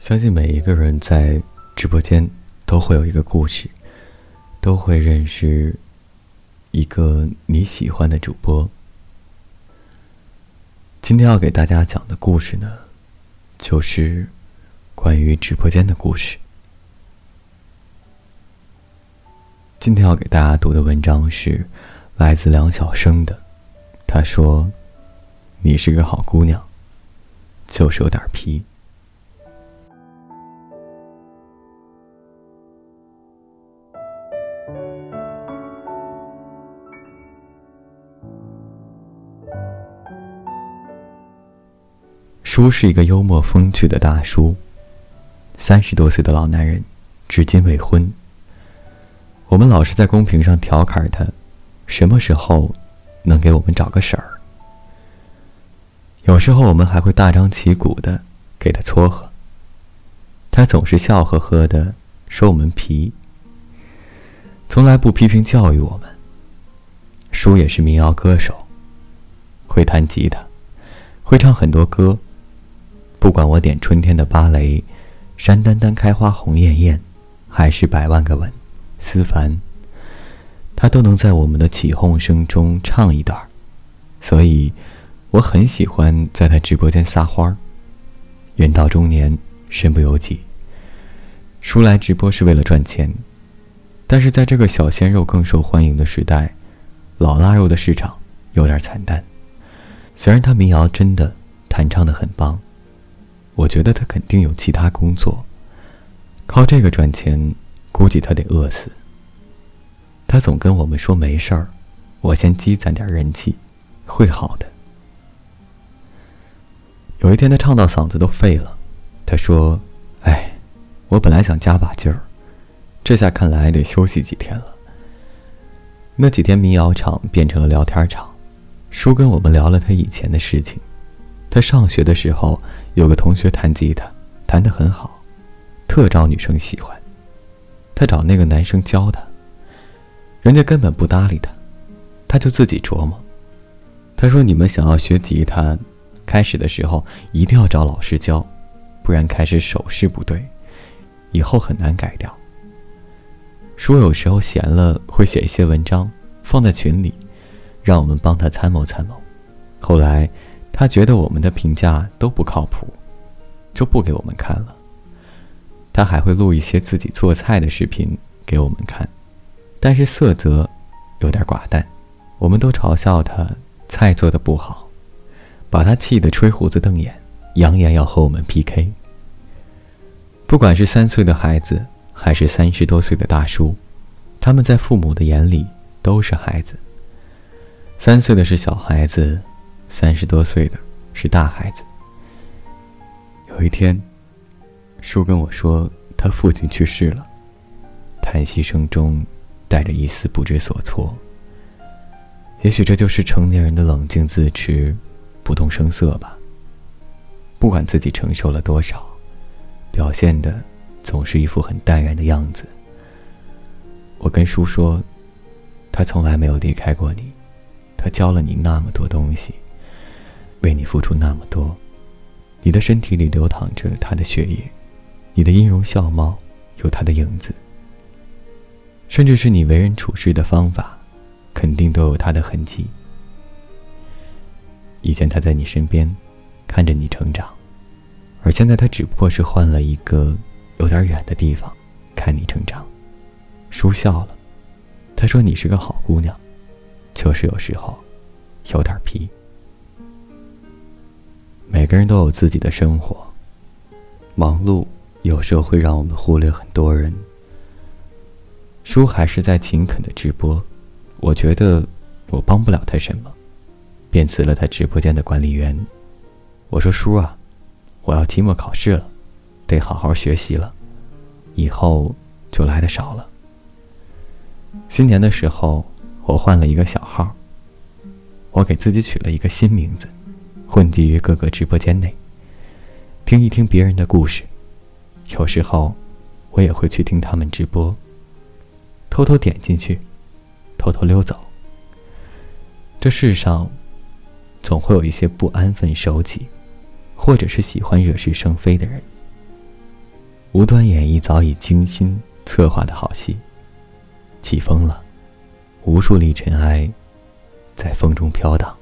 [0.00, 1.40] 相信每一个人在
[1.76, 2.28] 直播间
[2.64, 3.68] 都会有一个故事，
[4.58, 5.76] 都会认识
[6.70, 8.68] 一个你喜欢的主播。
[11.02, 12.78] 今天要给大家讲的故事呢，
[13.58, 14.26] 就是
[14.94, 16.38] 关于直播间的故事。
[19.78, 21.68] 今天要给大家读的文章是
[22.16, 23.38] 来自梁晓声的，
[24.06, 24.72] 他说
[25.62, 26.66] ：“你是个好姑娘，
[27.68, 28.62] 就是有点皮。”
[42.52, 44.56] 叔是一个幽默风趣的大叔，
[45.56, 46.82] 三十多岁的老男人，
[47.28, 48.12] 至今未婚。
[49.46, 51.24] 我们老是在公屏上调侃他，
[51.86, 52.74] 什么时候
[53.22, 54.40] 能给我们找个婶儿？
[56.24, 58.20] 有时候我们还会大张旗鼓的
[58.58, 59.30] 给他撮合，
[60.50, 61.94] 他总是笑呵呵的
[62.26, 63.12] 说我们皮，
[64.68, 66.10] 从来不批评教育我们。
[67.30, 68.66] 叔也是民谣歌手，
[69.68, 70.44] 会弹吉他，
[71.22, 72.18] 会唱很多歌。
[73.20, 74.82] 不管我点春天的芭蕾，
[75.36, 76.98] 山丹丹开花红艳艳，
[77.48, 78.50] 还是百万个吻，
[78.98, 79.60] 思凡，
[80.74, 83.38] 他都能在我们的起哄声中唱一段
[84.22, 84.72] 所以
[85.30, 87.56] 我很喜欢在他直播间撒欢儿。
[88.56, 89.36] 人到中年，
[89.68, 90.40] 身不由己。
[91.60, 93.12] 叔来直播是为了赚钱，
[94.06, 96.54] 但是在这个小鲜肉更受欢迎的时代，
[97.18, 98.16] 老腊肉的市场
[98.54, 99.22] 有点惨淡。
[100.16, 101.34] 虽然他民谣真的
[101.68, 102.58] 弹唱的很棒。
[103.60, 105.44] 我觉得他肯定有其他工作，
[106.46, 107.54] 靠这个赚钱，
[107.92, 108.90] 估计他得饿死。
[110.26, 111.68] 他总跟我们说没事儿，
[112.22, 113.54] 我先积攒点人气，
[114.06, 114.66] 会好的。
[117.18, 118.78] 有一天他唱到嗓子都废了，
[119.26, 119.78] 他说
[120.24, 120.52] ：“哎，
[121.08, 122.22] 我本来想加把劲儿，
[123.04, 124.74] 这下看来得休息几天了。”
[126.16, 128.34] 那几天民谣场变成了聊天场，
[128.90, 130.80] 叔跟我们聊了他以前的事情。
[131.50, 132.60] 他上学的时候。
[132.94, 134.04] 有个同学弹吉他，
[134.48, 135.22] 弹得很好，
[135.86, 137.00] 特招女生喜欢。
[137.94, 139.22] 他找那个男生教他，
[140.42, 141.52] 人家根本不搭理他，
[142.26, 143.16] 他就自己琢磨。
[144.16, 145.78] 他说：“你们想要学吉他，
[146.26, 148.44] 开始的时候一定要找老师教，
[149.04, 150.44] 不然开始手势不对，
[151.30, 152.36] 以后很难改掉。”
[153.78, 156.10] 说有时候闲了会写一些文章
[156.42, 157.14] 放在群里，
[157.84, 159.14] 让我们帮他参谋参谋。
[159.78, 160.28] 后来。
[160.80, 162.86] 他觉得我们的评价都不靠谱，
[163.74, 164.74] 就不给我们看了。
[165.92, 169.06] 他还会录一些自己做菜的视频给我们看，
[169.78, 170.66] 但是色泽
[171.18, 171.86] 有点寡淡，
[172.38, 173.46] 我们都嘲笑他
[173.90, 174.88] 菜做的不好，
[175.68, 177.14] 把他气得吹胡子瞪眼，
[177.56, 178.90] 扬言要和我们 PK。
[180.46, 183.74] 不管是三岁的孩子，还是三十多岁的大叔，
[184.40, 185.66] 他们在父母的眼里
[186.00, 186.74] 都是孩子。
[187.98, 189.38] 三岁的是小孩子。
[189.90, 190.78] 三十多岁的
[191.12, 191.82] 是大孩子。
[193.48, 194.00] 有一天，
[195.02, 197.26] 叔跟我说他父亲去世了，
[198.22, 199.20] 叹息声中
[199.66, 201.12] 带着一丝不知所措。
[202.62, 204.96] 也许这就是成年人的冷静自持、
[205.42, 206.38] 不动声色吧。
[207.58, 209.04] 不管自己承受了多少，
[209.90, 210.54] 表现的
[211.02, 212.64] 总是一副很淡然的样子。
[214.18, 215.02] 我跟叔说，
[215.90, 217.32] 他从来没有离开过你，
[217.96, 219.52] 他教了你那么多东西。
[220.62, 221.76] 为你付出那么多，
[222.62, 224.58] 你的身体里流淌着他的血液，
[225.34, 226.38] 你的音容笑貌
[226.82, 227.54] 有他的影子，
[229.08, 230.98] 甚至是你为人处事的方法，
[231.54, 232.86] 肯定都有他的痕迹。
[235.02, 236.14] 以前他在你身边，
[236.66, 237.48] 看着你成长，
[238.42, 240.36] 而现在他只不过是换了一个
[240.78, 241.72] 有点远的地方，
[242.14, 242.86] 看你成长。
[243.70, 244.36] 叔笑了，
[245.16, 246.38] 他说：“你是个好姑娘，
[247.14, 247.98] 就是有时候
[248.74, 249.28] 有点皮。”
[251.90, 253.26] 每个人都有自己的生活，
[254.36, 254.86] 忙碌
[255.22, 257.12] 有时候会让我们忽略很多人。
[258.84, 260.62] 叔还是在勤恳的直播，
[261.18, 261.84] 我觉得
[262.28, 263.32] 我帮不了他什么，
[264.08, 265.76] 便辞了他直播间的管理员。
[266.68, 267.36] 我说：“叔啊，
[268.02, 269.04] 我要期末考试了，
[269.66, 270.72] 得好好学习了，
[271.56, 272.14] 以后
[272.52, 273.26] 就来的少了。”
[274.88, 275.84] 新年的时候，
[276.22, 277.34] 我换了一个小号，
[278.52, 280.06] 我给自己取了一个新名字。
[280.70, 282.14] 混迹于各个直播间内，
[283.24, 284.44] 听一听别人的故事。
[285.30, 285.92] 有时候，
[286.52, 287.92] 我也会去听他们直播，
[289.10, 289.98] 偷偷点进去，
[290.78, 291.36] 偷偷溜走。
[293.00, 293.68] 这世上，
[294.62, 296.46] 总会有一些不安分守己，
[297.16, 299.02] 或者是喜欢惹是生非的人。
[300.52, 303.36] 无端演绎早已精心策划的好戏。
[304.40, 305.02] 起风了，
[305.82, 306.88] 无数粒尘埃
[307.74, 308.76] 在风中飘荡。